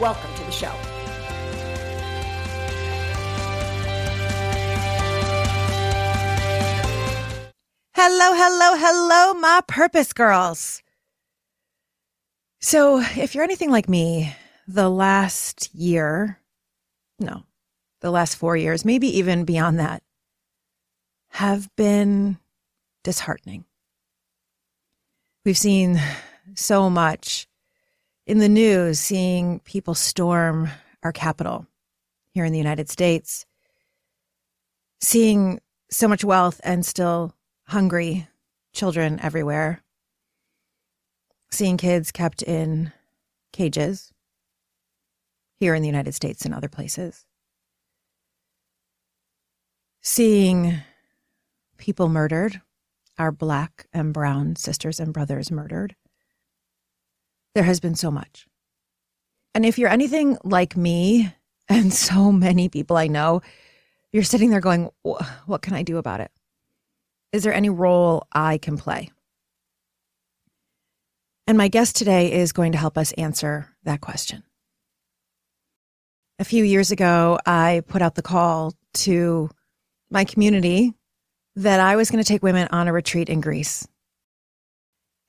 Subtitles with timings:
[0.00, 0.72] Welcome to the show.
[7.92, 10.82] Hello, hello, hello, my purpose girls.
[12.62, 14.34] So, if you're anything like me,
[14.66, 16.38] the last year,
[17.18, 17.42] no,
[18.00, 20.02] the last four years, maybe even beyond that,
[21.32, 22.38] have been
[23.04, 23.66] disheartening.
[25.44, 26.00] We've seen
[26.54, 27.49] so much
[28.30, 30.70] in the news, seeing people storm
[31.02, 31.66] our Capitol
[32.32, 33.44] here in the United States,
[35.00, 35.58] seeing
[35.90, 37.34] so much wealth and still
[37.66, 38.28] hungry
[38.72, 39.82] children everywhere,
[41.50, 42.92] seeing kids kept in
[43.52, 44.12] cages
[45.58, 47.26] here in the United States and other places,
[50.02, 50.78] seeing
[51.78, 52.60] people murdered,
[53.18, 55.96] our black and brown sisters and brothers murdered.
[57.54, 58.46] There has been so much.
[59.54, 61.34] And if you're anything like me
[61.68, 63.42] and so many people I know,
[64.12, 66.30] you're sitting there going, What can I do about it?
[67.32, 69.10] Is there any role I can play?
[71.46, 74.44] And my guest today is going to help us answer that question.
[76.38, 79.50] A few years ago, I put out the call to
[80.10, 80.94] my community
[81.56, 83.86] that I was going to take women on a retreat in Greece.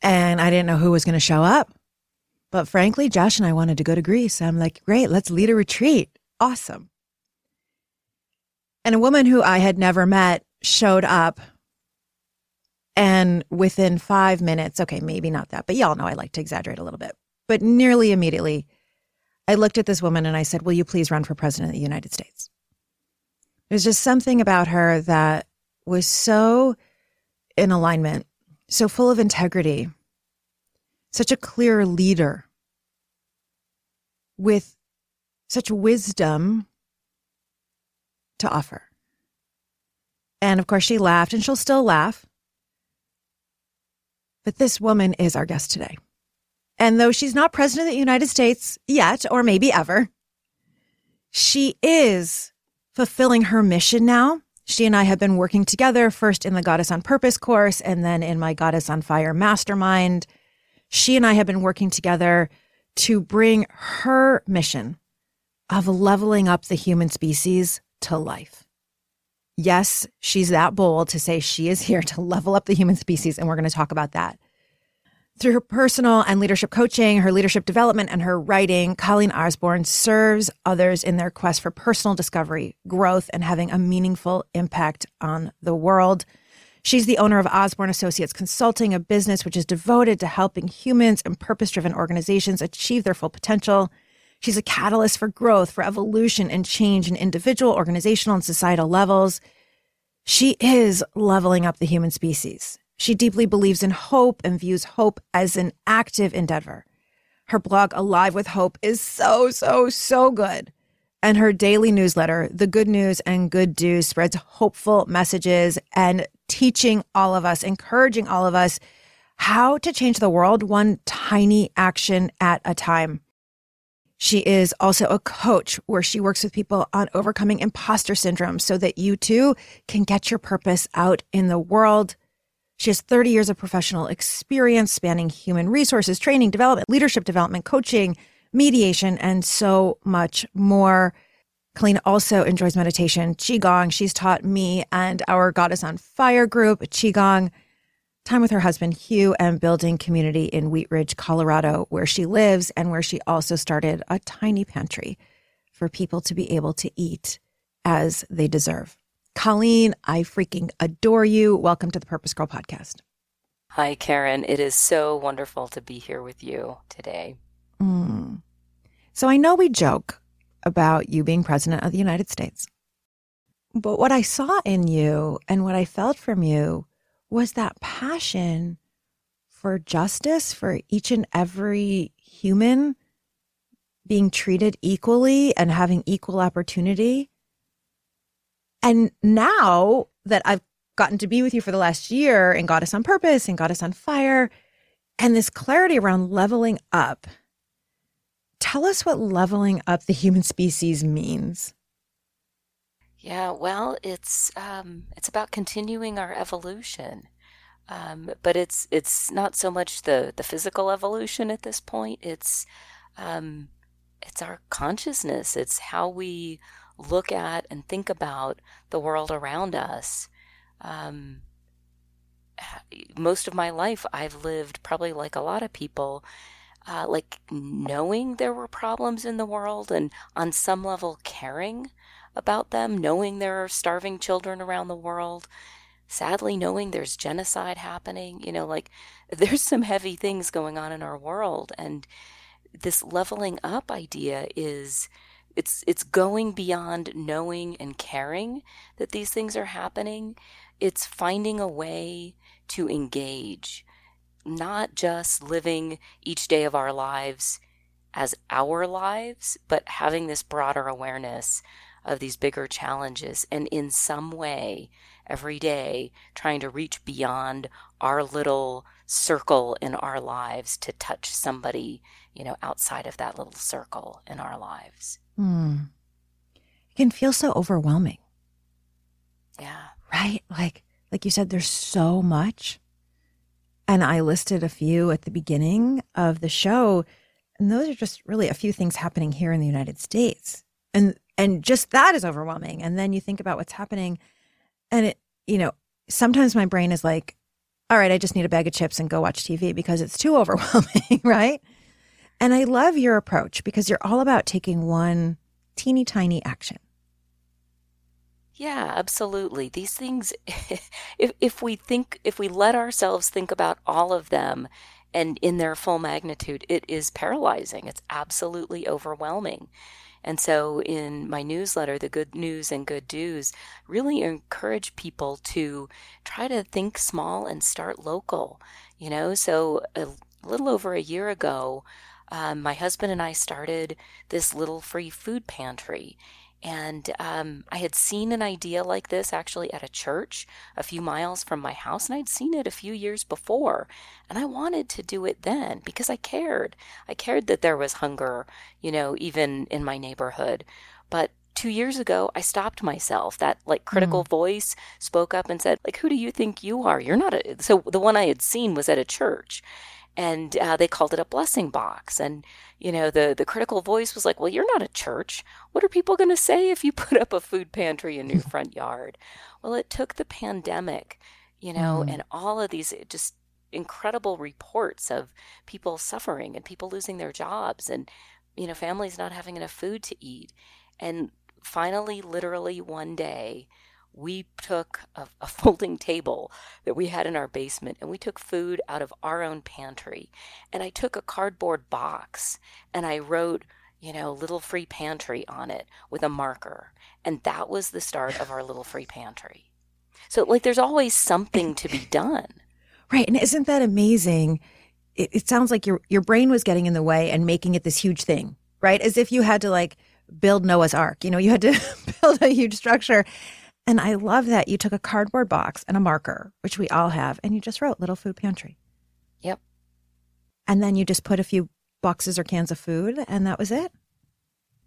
[0.01, 1.71] And I didn't know who was going to show up.
[2.51, 4.41] But frankly, Josh and I wanted to go to Greece.
[4.41, 6.09] I'm like, great, let's lead a retreat.
[6.39, 6.89] Awesome.
[8.83, 11.39] And a woman who I had never met showed up
[12.95, 16.79] and within five minutes, okay, maybe not that, but y'all know I like to exaggerate
[16.79, 17.15] a little bit.
[17.47, 18.65] But nearly immediately,
[19.47, 21.73] I looked at this woman and I said, Will you please run for president of
[21.73, 22.49] the United States?
[23.69, 25.47] There's just something about her that
[25.85, 26.75] was so
[27.55, 28.25] in alignment,
[28.67, 29.89] so full of integrity,
[31.11, 32.45] such a clear leader
[34.37, 34.75] with
[35.49, 36.65] such wisdom
[38.39, 38.83] to offer.
[40.41, 42.25] And of course, she laughed and she'll still laugh
[44.43, 45.97] but this woman is our guest today.
[46.77, 50.09] And though she's not president of the United States yet, or maybe ever,
[51.29, 52.51] she is
[52.95, 54.41] fulfilling her mission now.
[54.65, 58.03] She and I have been working together first in the Goddess on Purpose course and
[58.03, 60.25] then in my Goddess on Fire mastermind.
[60.91, 62.49] She and I have been working together
[62.97, 64.97] to bring her mission
[65.69, 68.65] of leveling up the human species to life.
[69.55, 73.39] Yes, she's that bold to say she is here to level up the human species,
[73.39, 74.37] and we're going to talk about that.
[75.39, 80.49] Through her personal and leadership coaching, her leadership development, and her writing, Colleen Osborne serves
[80.65, 85.73] others in their quest for personal discovery, growth, and having a meaningful impact on the
[85.73, 86.25] world.
[86.83, 91.21] She's the owner of Osborne Associates Consulting, a business which is devoted to helping humans
[91.23, 93.91] and purpose driven organizations achieve their full potential.
[94.39, 99.39] She's a catalyst for growth, for evolution and change in individual, organizational, and societal levels.
[100.23, 102.79] She is leveling up the human species.
[102.97, 106.85] She deeply believes in hope and views hope as an active endeavor.
[107.45, 110.71] Her blog, Alive with Hope, is so, so, so good.
[111.21, 117.01] And her daily newsletter, The Good News and Good Do, spreads hopeful messages and teaching
[117.15, 118.77] all of us, encouraging all of us
[119.37, 123.21] how to change the world one tiny action at a time.
[124.17, 128.77] She is also a coach where she works with people on overcoming imposter syndrome so
[128.77, 129.55] that you too
[129.87, 132.15] can get your purpose out in the world.
[132.77, 138.17] She has 30 years of professional experience spanning human resources, training, development, leadership development, coaching,
[138.53, 141.13] mediation, and so much more.
[141.75, 143.91] Colleen also enjoys meditation, Qigong.
[143.91, 147.49] She's taught me and our Goddess on Fire group, Qigong
[148.25, 152.69] time with her husband, Hugh, and building community in Wheat Ridge, Colorado, where she lives
[152.71, 155.17] and where she also started a tiny pantry
[155.71, 157.39] for people to be able to eat
[157.83, 158.97] as they deserve.
[159.33, 161.55] Colleen, I freaking adore you.
[161.55, 162.97] Welcome to the Purpose Girl podcast.
[163.71, 164.45] Hi, Karen.
[164.47, 167.35] It is so wonderful to be here with you today.
[167.81, 168.41] Mm.
[169.13, 170.20] So I know we joke
[170.63, 172.67] about you being president of the United States.
[173.73, 176.85] But what I saw in you and what I felt from you
[177.29, 178.77] was that passion
[179.49, 182.95] for justice for each and every human
[184.07, 187.29] being treated equally and having equal opportunity.
[188.83, 190.61] And now that I've
[190.97, 193.83] gotten to be with you for the last year and Goddess on Purpose and Goddess
[193.83, 194.49] on Fire,
[195.17, 197.27] and this clarity around leveling up,
[198.61, 201.73] tell us what leveling up the human species means.
[203.17, 207.27] Yeah, well, it's um, it's about continuing our evolution,
[207.89, 212.19] um, but it's it's not so much the the physical evolution at this point.
[212.21, 212.65] It's
[213.17, 213.69] um,
[214.21, 215.55] it's our consciousness.
[215.55, 216.59] It's how we
[216.97, 220.29] look at and think about the world around us.
[220.81, 221.41] Um,
[223.17, 226.23] most of my life, I've lived probably like a lot of people,
[226.87, 231.91] uh, like knowing there were problems in the world and on some level caring
[232.35, 235.47] about them, knowing there are starving children around the world,
[236.07, 238.41] sadly knowing there's genocide happening.
[238.43, 238.89] You know, like
[239.29, 241.71] there's some heavy things going on in our world.
[241.77, 242.07] And
[242.79, 245.09] this leveling up idea is
[245.55, 248.63] it's it's going beyond knowing and caring
[248.97, 250.35] that these things are happening.
[250.79, 252.35] It's finding a way
[252.69, 253.85] to engage,
[254.45, 257.59] not just living each day of our lives
[258.13, 261.63] as our lives, but having this broader awareness
[262.03, 264.89] of these bigger challenges and in some way
[265.27, 267.69] every day trying to reach beyond
[268.01, 272.01] our little circle in our lives to touch somebody
[272.33, 275.19] you know outside of that little circle in our lives.
[275.35, 275.75] Hmm.
[276.55, 278.17] it can feel so overwhelming.
[279.59, 279.89] Yeah.
[280.11, 280.41] Right?
[280.49, 282.79] Like like you said there's so much
[283.91, 287.05] and i listed a few at the beginning of the show
[287.61, 290.63] and those are just really a few things happening here in the united states.
[290.95, 292.81] And and just that is overwhelming.
[292.81, 294.17] And then you think about what's happening
[294.89, 295.71] and it you know
[296.09, 297.37] sometimes my brain is like
[297.89, 300.17] all right i just need a bag of chips and go watch tv because it's
[300.17, 301.61] too overwhelming right?
[302.39, 305.37] And i love your approach because you're all about taking one
[305.75, 306.79] teeny tiny action
[308.61, 310.33] yeah absolutely these things
[311.17, 314.67] if if we think if we let ourselves think about all of them
[315.13, 319.67] and in their full magnitude it is paralyzing it's absolutely overwhelming
[320.23, 323.53] and so in my newsletter, The Good News and Good Do's,
[323.87, 325.89] really encourage people to
[326.25, 328.61] try to think small and start local.
[328.97, 330.07] You know, so a
[330.45, 331.83] little over a year ago,
[332.31, 333.95] um, my husband and I started
[334.29, 336.17] this little free food pantry.
[336.63, 341.01] And um, I had seen an idea like this actually at a church a few
[341.01, 343.87] miles from my house, and I'd seen it a few years before.
[344.29, 346.75] And I wanted to do it then because I cared.
[347.07, 348.45] I cared that there was hunger,
[348.79, 350.63] you know, even in my neighborhood.
[351.09, 353.37] But two years ago, I stopped myself.
[353.39, 354.29] That like critical mm.
[354.29, 356.99] voice spoke up and said, like, who do you think you are?
[356.99, 357.55] You're not a.
[357.59, 359.63] So the one I had seen was at a church
[360.17, 362.19] and uh, they called it a blessing box.
[362.19, 362.45] And
[362.79, 365.43] you know the the critical voice was like well you're not a church.
[365.71, 368.41] What are people going to say if you put up a food pantry in your
[368.51, 369.17] front yard?
[369.61, 371.19] Well it took the pandemic
[371.59, 372.11] you know mm.
[372.11, 373.35] and all of these just
[373.71, 375.31] incredible reports of
[375.65, 378.09] people suffering and people losing their jobs and
[378.57, 380.53] you know families not having enough food to eat.
[380.99, 381.31] And
[381.63, 383.67] finally literally one day
[384.13, 386.51] we took a, a, folding table
[386.85, 390.29] that we had in our basement and we took food out of our own pantry.
[390.71, 392.59] And I took a cardboard box
[392.93, 393.63] and I wrote,
[393.99, 396.91] you know, little free pantry on it with a marker.
[397.23, 399.65] And that was the start of our little free pantry.
[400.27, 402.47] So, like, there's always something to be done.
[403.11, 403.27] Right.
[403.27, 404.59] And isn't that amazing?
[405.15, 407.83] It, it sounds like your, your brain was getting in the way and making it
[407.83, 409.01] this huge thing, right?
[409.01, 409.97] As if you had to like
[410.39, 411.23] build Noah's Ark.
[411.23, 411.79] You know, you had to
[412.21, 413.25] build a huge structure.
[413.87, 417.09] And I love that you took a cardboard box and a marker, which we all
[417.09, 418.77] have, and you just wrote Little Food Pantry.
[419.41, 419.59] Yep.
[420.67, 421.69] And then you just put a few
[422.01, 423.91] boxes or cans of food, and that was it.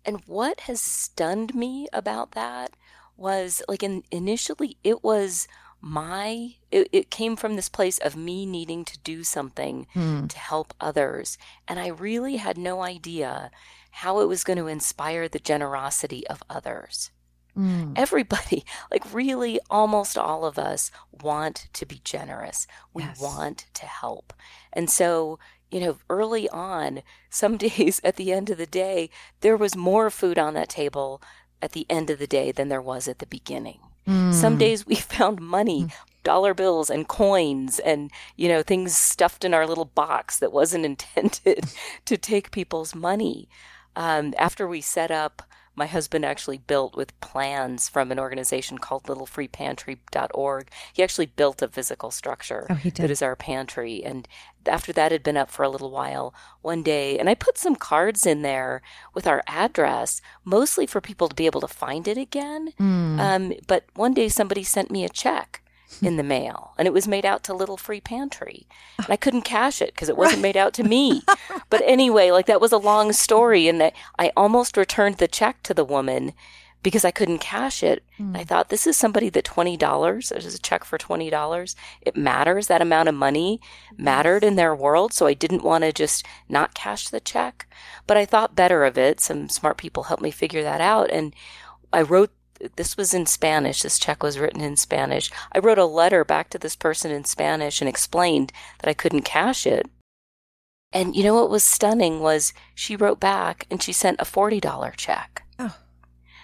[0.04, 2.72] And what has stunned me about that
[3.16, 5.46] was like in, initially it was
[5.80, 10.26] my it, it, came from this place of me needing to do something hmm.
[10.26, 11.36] to help others
[11.68, 13.50] and i really had no idea
[13.90, 17.10] how it was going to inspire the generosity of others
[17.56, 17.92] Mm.
[17.96, 22.66] Everybody, like really almost all of us want to be generous.
[22.92, 23.20] We yes.
[23.20, 24.32] want to help.
[24.72, 25.38] And so,
[25.70, 30.10] you know, early on, some days at the end of the day, there was more
[30.10, 31.22] food on that table
[31.62, 33.80] at the end of the day than there was at the beginning.
[34.06, 34.34] Mm.
[34.34, 35.92] Some days we found money, mm.
[36.22, 40.84] dollar bills and coins and, you know, things stuffed in our little box that wasn't
[40.84, 41.64] intended
[42.04, 43.48] to take people's money.
[43.96, 45.42] Um, after we set up
[45.76, 50.70] my husband actually built with plans from an organization called littlefreepantry.org.
[50.92, 53.02] He actually built a physical structure oh, he did.
[53.02, 54.04] that is our pantry.
[54.04, 54.28] And
[54.66, 57.76] after that had been up for a little while, one day, and I put some
[57.76, 62.16] cards in there with our address, mostly for people to be able to find it
[62.16, 62.72] again.
[62.80, 63.18] Mm.
[63.18, 65.63] Um, but one day somebody sent me a check
[66.02, 68.66] in the mail and it was made out to Little Free Pantry.
[68.98, 71.22] And I couldn't cash it because it wasn't made out to me.
[71.70, 75.62] but anyway, like that was a long story and that I almost returned the check
[75.64, 76.32] to the woman
[76.84, 78.04] because I couldn't cash it.
[78.20, 78.36] Mm.
[78.36, 81.74] I thought this is somebody that $20, there's a check for $20.
[82.02, 82.66] It matters.
[82.66, 83.60] That amount of money
[83.96, 85.12] mattered in their world.
[85.12, 87.66] So I didn't want to just not cash the check.
[88.06, 89.18] But I thought better of it.
[89.18, 91.10] Some smart people helped me figure that out.
[91.10, 91.34] And
[91.90, 92.32] I wrote
[92.76, 93.82] this was in Spanish.
[93.82, 95.30] This check was written in Spanish.
[95.52, 99.22] I wrote a letter back to this person in Spanish and explained that I couldn't
[99.22, 99.86] cash it.
[100.92, 104.96] And you know what was stunning was she wrote back and she sent a $40
[104.96, 105.42] check.
[105.58, 105.76] Oh.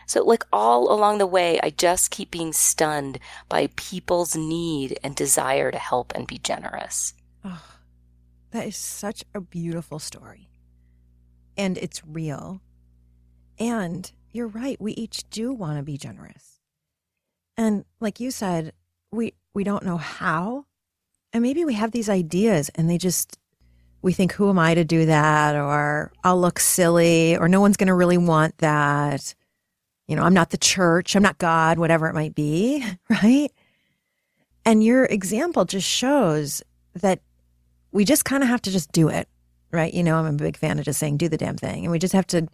[0.07, 5.15] So, like all along the way, I just keep being stunned by people's need and
[5.15, 7.15] desire to help and be generous.
[7.45, 7.63] Oh,
[8.51, 10.49] that is such a beautiful story.
[11.57, 12.61] And it's real.
[13.61, 14.81] And you're right.
[14.81, 16.61] We each do want to be generous.
[17.57, 18.73] And like you said,
[19.13, 20.67] we we don't know how.
[21.33, 23.39] And maybe we have these ideas and they just
[24.03, 27.77] we think who am I to do that or I'll look silly or no one's
[27.77, 29.35] going to really want that.
[30.09, 33.51] You know, I'm not the church, I'm not God, whatever it might be, right?
[34.65, 36.63] And your example just shows
[36.95, 37.21] that
[37.93, 39.29] we just kind of have to just do it,
[39.71, 39.93] right?
[39.93, 41.99] You know, I'm a big fan of just saying do the damn thing and we
[41.99, 42.49] just have to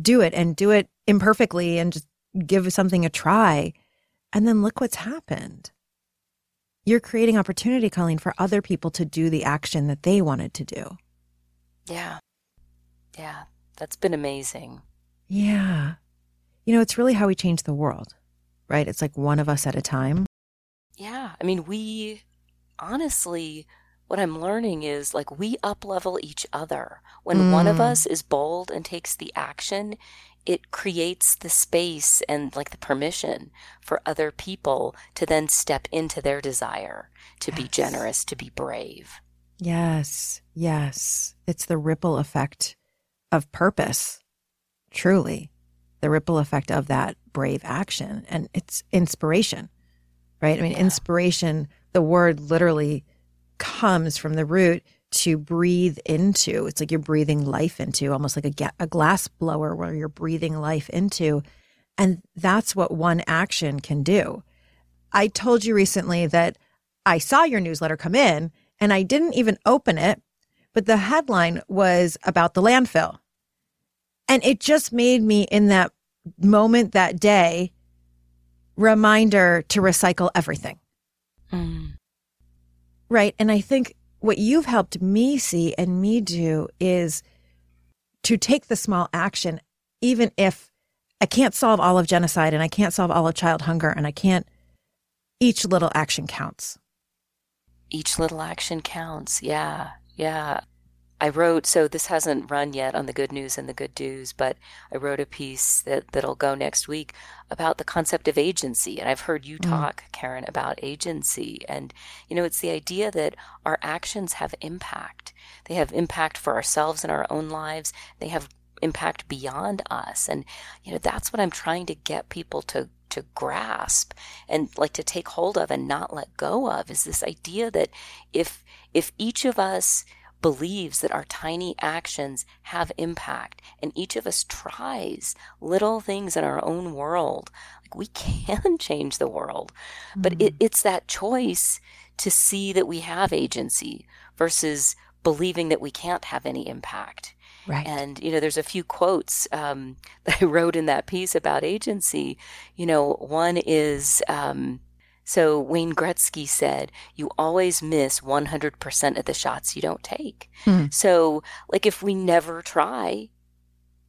[0.00, 2.06] do it and do it imperfectly and just
[2.46, 3.72] give something a try.
[4.32, 5.70] And then look what's happened.
[6.84, 10.64] You're creating opportunity, Colleen, for other people to do the action that they wanted to
[10.64, 10.96] do.
[11.86, 12.18] Yeah.
[13.18, 13.44] Yeah.
[13.78, 14.82] That's been amazing.
[15.26, 15.94] Yeah.
[16.64, 18.14] You know, it's really how we change the world,
[18.68, 18.86] right?
[18.86, 20.26] It's like one of us at a time.
[20.96, 21.32] Yeah.
[21.40, 22.22] I mean, we
[22.78, 23.66] honestly,
[24.06, 27.00] what I'm learning is like we up level each other.
[27.22, 27.52] When mm.
[27.52, 27.80] one of mm.
[27.80, 29.96] us is bold and takes the action,
[30.48, 33.50] it creates the space and like the permission
[33.82, 37.60] for other people to then step into their desire to yes.
[37.60, 39.20] be generous, to be brave.
[39.58, 41.34] Yes, yes.
[41.46, 42.76] It's the ripple effect
[43.30, 44.20] of purpose,
[44.90, 45.50] truly.
[46.00, 48.24] The ripple effect of that brave action.
[48.30, 49.68] And it's inspiration,
[50.40, 50.58] right?
[50.58, 50.78] I mean, yeah.
[50.78, 53.04] inspiration, the word literally
[53.58, 56.66] comes from the root to breathe into.
[56.66, 60.08] It's like you're breathing life into, almost like a, ga- a glass blower where you're
[60.08, 61.42] breathing life into.
[61.96, 64.42] And that's what one action can do.
[65.12, 66.58] I told you recently that
[67.06, 70.22] I saw your newsletter come in and I didn't even open it,
[70.74, 73.18] but the headline was about the landfill.
[74.28, 75.92] And it just made me in that
[76.38, 77.72] moment that day
[78.76, 80.78] reminder to recycle everything.
[81.52, 81.94] Mm.
[83.08, 83.34] Right.
[83.38, 87.22] And I think what you've helped me see and me do is
[88.24, 89.60] to take the small action,
[90.00, 90.70] even if
[91.20, 94.06] I can't solve all of genocide and I can't solve all of child hunger and
[94.06, 94.46] I can't,
[95.40, 96.78] each little action counts.
[97.90, 99.42] Each little action counts.
[99.42, 99.90] Yeah.
[100.14, 100.60] Yeah.
[101.20, 104.32] I wrote, so this hasn't run yet on the good news and the good do's,
[104.32, 104.56] but
[104.92, 107.12] I wrote a piece that, that'll go next week
[107.50, 109.00] about the concept of agency.
[109.00, 109.68] And I've heard you mm.
[109.68, 110.12] talk, mm.
[110.12, 111.62] Karen, about agency.
[111.68, 111.92] And,
[112.28, 113.34] you know, it's the idea that
[113.66, 115.32] our actions have impact.
[115.64, 117.92] They have impact for ourselves in our own lives.
[118.20, 118.48] They have
[118.80, 120.28] impact beyond us.
[120.28, 120.44] And,
[120.84, 124.12] you know, that's what I'm trying to get people to to grasp
[124.50, 127.88] and like to take hold of and not let go of is this idea that
[128.34, 130.04] if if each of us
[130.40, 136.44] believes that our tiny actions have impact and each of us tries little things in
[136.44, 137.50] our own world
[137.82, 139.72] like we can change the world
[140.10, 140.22] mm-hmm.
[140.22, 140.56] but it, mm.
[140.60, 141.80] it's that choice
[142.16, 147.34] to see that we have agency versus believing that we can't have any impact
[147.68, 147.86] Right.
[147.86, 151.62] And, you know, there's a few quotes um, that I wrote in that piece about
[151.62, 152.38] agency.
[152.74, 154.80] You know, one is, um,
[155.28, 160.48] so Wayne Gretzky said, you always miss 100% of the shots you don't take.
[160.64, 160.86] Hmm.
[160.90, 163.28] So, like, if we never try,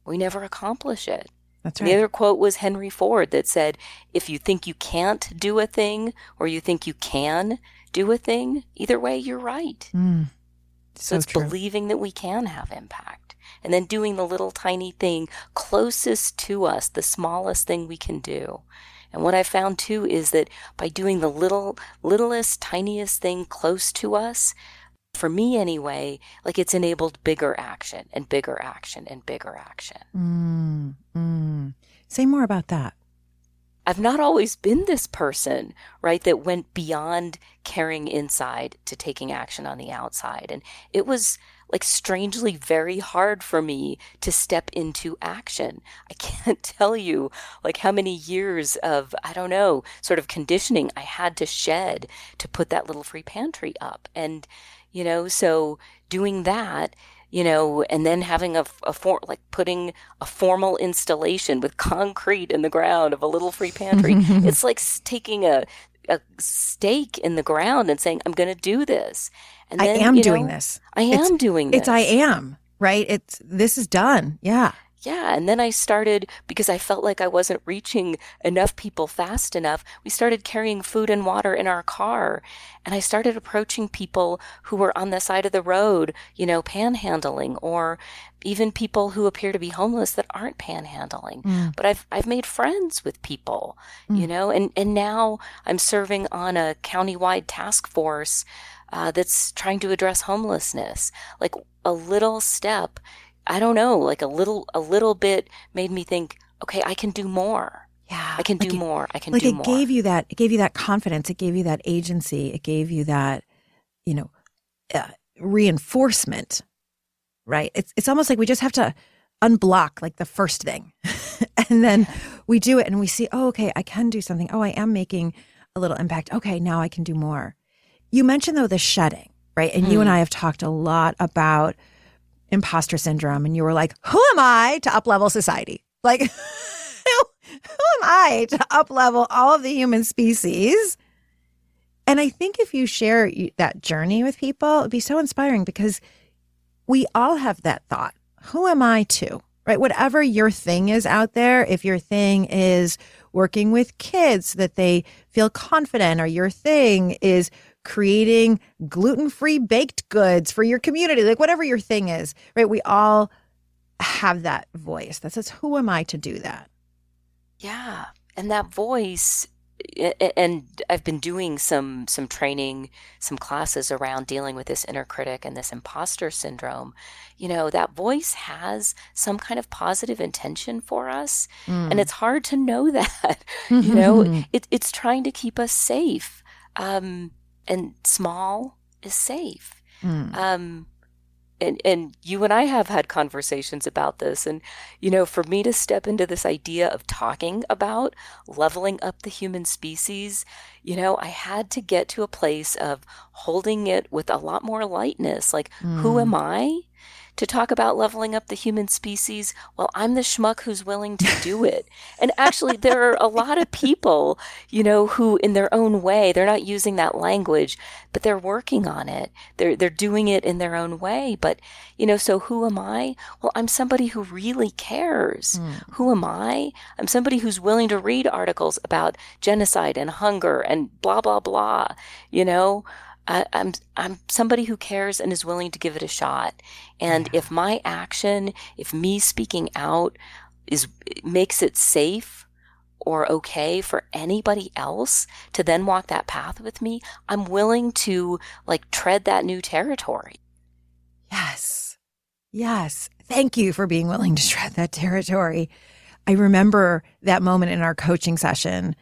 [0.06, 1.28] we never accomplish it.
[1.62, 1.88] That's right.
[1.88, 3.76] The other quote was Henry Ford that said,
[4.14, 7.58] if you think you can't do a thing or you think you can
[7.92, 9.90] do a thing, either way, you're right.
[9.92, 10.28] Mm.
[10.94, 11.42] So, so, it's true.
[11.42, 16.64] believing that we can have impact and then doing the little tiny thing closest to
[16.64, 18.62] us, the smallest thing we can do.
[19.12, 23.92] And what I found too is that by doing the little, littlest, tiniest thing close
[23.94, 24.54] to us,
[25.14, 30.02] for me anyway, like it's enabled bigger action and bigger action and bigger action.
[30.16, 31.74] Mm, mm.
[32.08, 32.94] Say more about that.
[33.86, 39.66] I've not always been this person, right, that went beyond caring inside to taking action
[39.66, 40.46] on the outside.
[40.50, 40.62] And
[40.92, 41.38] it was
[41.72, 45.80] like strangely very hard for me to step into action.
[46.10, 47.30] I can't tell you
[47.62, 52.06] like how many years of, I don't know, sort of conditioning I had to shed
[52.38, 54.08] to put that little free pantry up.
[54.14, 54.46] And,
[54.92, 56.96] you know, so doing that,
[57.30, 62.50] you know, and then having a, a for, like putting a formal installation with concrete
[62.50, 64.14] in the ground of a little free pantry.
[64.18, 65.64] it's like taking a,
[66.10, 69.30] a stake in the ground and saying, I'm going to do this.
[69.70, 70.80] And then, I am doing know, this.
[70.94, 71.80] I am it's, doing this.
[71.80, 73.06] It's I am, right?
[73.08, 74.38] It's this is done.
[74.42, 74.72] Yeah.
[75.02, 75.34] Yeah.
[75.34, 79.82] And then I started, because I felt like I wasn't reaching enough people fast enough,
[80.04, 82.42] we started carrying food and water in our car.
[82.84, 86.62] And I started approaching people who were on the side of the road, you know,
[86.62, 87.98] panhandling, or
[88.42, 91.42] even people who appear to be homeless that aren't panhandling.
[91.42, 91.76] Mm.
[91.76, 93.76] But I've, I've made friends with people,
[94.08, 94.18] mm.
[94.18, 98.44] you know, and, and now I'm serving on a countywide task force
[98.92, 101.12] uh, that's trying to address homelessness.
[101.38, 101.54] Like
[101.84, 102.98] a little step,
[103.46, 107.10] I don't know, like a little, a little bit made me think, okay, I can
[107.10, 107.88] do more.
[108.10, 109.06] Yeah, I can like do it, more.
[109.14, 109.64] I can like do it more.
[109.64, 110.26] gave you that.
[110.28, 111.30] It gave you that confidence.
[111.30, 112.52] It gave you that agency.
[112.52, 113.44] It gave you that,
[114.04, 114.30] you know,
[114.92, 116.62] uh, reinforcement.
[117.46, 117.70] Right.
[117.74, 118.94] It's it's almost like we just have to
[119.42, 120.92] unblock like the first thing,
[121.70, 122.06] and then
[122.46, 124.50] we do it, and we see, oh, okay, I can do something.
[124.52, 125.32] Oh, I am making
[125.74, 126.32] a little impact.
[126.32, 127.54] Okay, now I can do more.
[128.10, 129.72] You mentioned though the shedding, right?
[129.72, 129.92] And mm.
[129.92, 130.14] you and hmm.
[130.14, 131.76] I have talked a lot about
[132.50, 135.84] imposter syndrome, and you were like, "Who am I to uplevel society?
[136.02, 136.28] Like, who,
[137.50, 140.96] who am I to uplevel all of the human species?"
[142.06, 146.00] And I think if you share that journey with people, it'd be so inspiring because
[146.88, 148.14] we all have that thought.
[148.46, 149.40] Who am I to?
[149.64, 149.78] Right?
[149.78, 152.98] Whatever your thing is out there, if your thing is
[153.32, 157.50] working with kids that they feel confident, or your thing is
[157.84, 162.68] creating gluten free baked goods for your community, like whatever your thing is, right?
[162.68, 163.30] We all
[164.00, 166.70] have that voice that says, Who am I to do that?
[167.58, 168.06] Yeah.
[168.36, 169.46] And that voice
[169.96, 175.44] and I've been doing some some training, some classes around dealing with this inner critic
[175.44, 176.94] and this imposter syndrome.
[177.36, 181.90] You know, that voice has some kind of positive intention for us, mm.
[181.90, 183.44] and it's hard to know that.
[183.70, 186.42] you know, it, it's trying to keep us safe.
[186.76, 187.32] Um,
[187.70, 189.80] and small is safe.
[190.02, 190.34] Mm.
[190.34, 190.86] Um,
[191.60, 194.62] and and you and I have had conversations about this and
[194.98, 199.30] you know for me to step into this idea of talking about leveling up the
[199.30, 200.46] human species
[200.82, 204.64] you know I had to get to a place of holding it with a lot
[204.64, 206.00] more lightness like mm.
[206.00, 206.80] who am I
[207.36, 211.42] to talk about leveling up the human species, well, I'm the schmuck who's willing to
[211.42, 211.86] do it.
[212.20, 214.38] and actually, there are a lot of people,
[214.68, 217.78] you know, who in their own way, they're not using that language,
[218.12, 219.30] but they're working on it.
[219.56, 221.36] They're, they're doing it in their own way.
[221.40, 221.60] But,
[221.96, 223.14] you know, so who am I?
[223.40, 225.60] Well, I'm somebody who really cares.
[225.60, 225.82] Mm.
[225.92, 226.72] Who am I?
[226.98, 231.88] I'm somebody who's willing to read articles about genocide and hunger and blah, blah, blah,
[232.30, 232.84] you know?
[233.30, 236.60] I, am I'm somebody who cares and is willing to give it a shot.
[236.98, 237.38] And yeah.
[237.38, 240.18] if my action, if me speaking out
[240.66, 240.88] is
[241.22, 242.46] makes it safe
[242.98, 248.40] or okay for anybody else to then walk that path with me, I'm willing to
[248.66, 250.36] like tread that new territory.
[251.30, 251.98] Yes.
[252.50, 253.08] Yes.
[253.24, 255.70] Thank you for being willing to tread that territory.
[256.26, 258.96] I remember that moment in our coaching session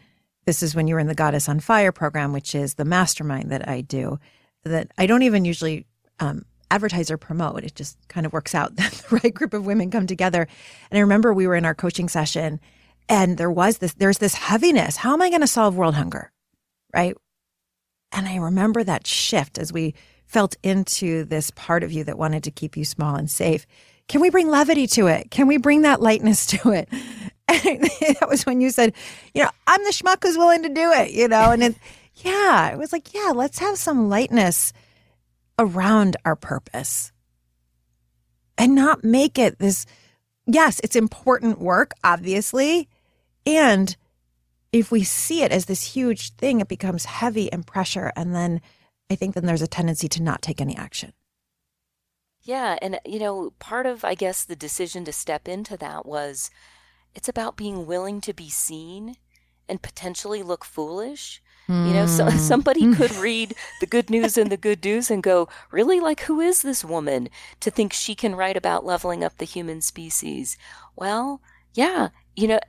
[0.49, 3.51] this is when you were in the Goddess on Fire program, which is the mastermind
[3.51, 4.19] that I do,
[4.65, 5.85] that I don't even usually
[6.21, 7.65] um, advertise or promote.
[7.65, 10.49] It just kind of works out that the right group of women come together.
[10.91, 12.61] And I remember we were in our coaching session
[13.11, 14.97] and there was this, there's this heaviness.
[14.97, 16.33] How am I going to solve world hunger?
[16.95, 17.15] Right.
[18.13, 22.43] And I remember that shift as we felt into this part of you that wanted
[22.45, 23.67] to keep you small and safe.
[24.09, 25.31] Can we bring levity to it?
[25.31, 26.89] Can we bring that lightness to it?
[27.49, 27.81] And
[28.21, 28.93] that was when you said,
[29.35, 31.77] you know, I'm the schmuck who's willing to do it, you know, and it,
[32.17, 34.73] yeah, it was like, yeah, let's have some lightness
[35.59, 37.13] around our purpose
[38.57, 39.87] and not make it this.
[40.47, 42.89] Yes, it's important work, obviously.
[43.45, 43.97] And
[44.73, 48.13] if we see it as this huge thing, it becomes heavy and pressure.
[48.17, 48.61] And then
[49.11, 51.13] I think then there's a tendency to not take any action.
[52.43, 52.79] Yeah.
[52.81, 56.51] And, you know, part of, I guess, the decision to step into that was
[57.14, 59.16] it's about being willing to be seen
[59.68, 61.42] and potentially look foolish.
[61.68, 62.38] You know, so hmm.
[62.38, 66.01] somebody could read the good news and the good news and go, really?
[66.01, 67.29] Like, who is this woman
[67.61, 70.57] to think she can write about leveling up the human species?
[70.97, 71.42] Well,
[71.75, 72.61] yeah, you know,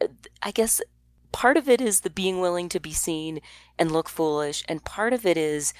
[0.43, 0.81] I guess
[1.31, 3.39] part of it is the being willing to be seen
[3.77, 5.73] and look foolish, and part of it is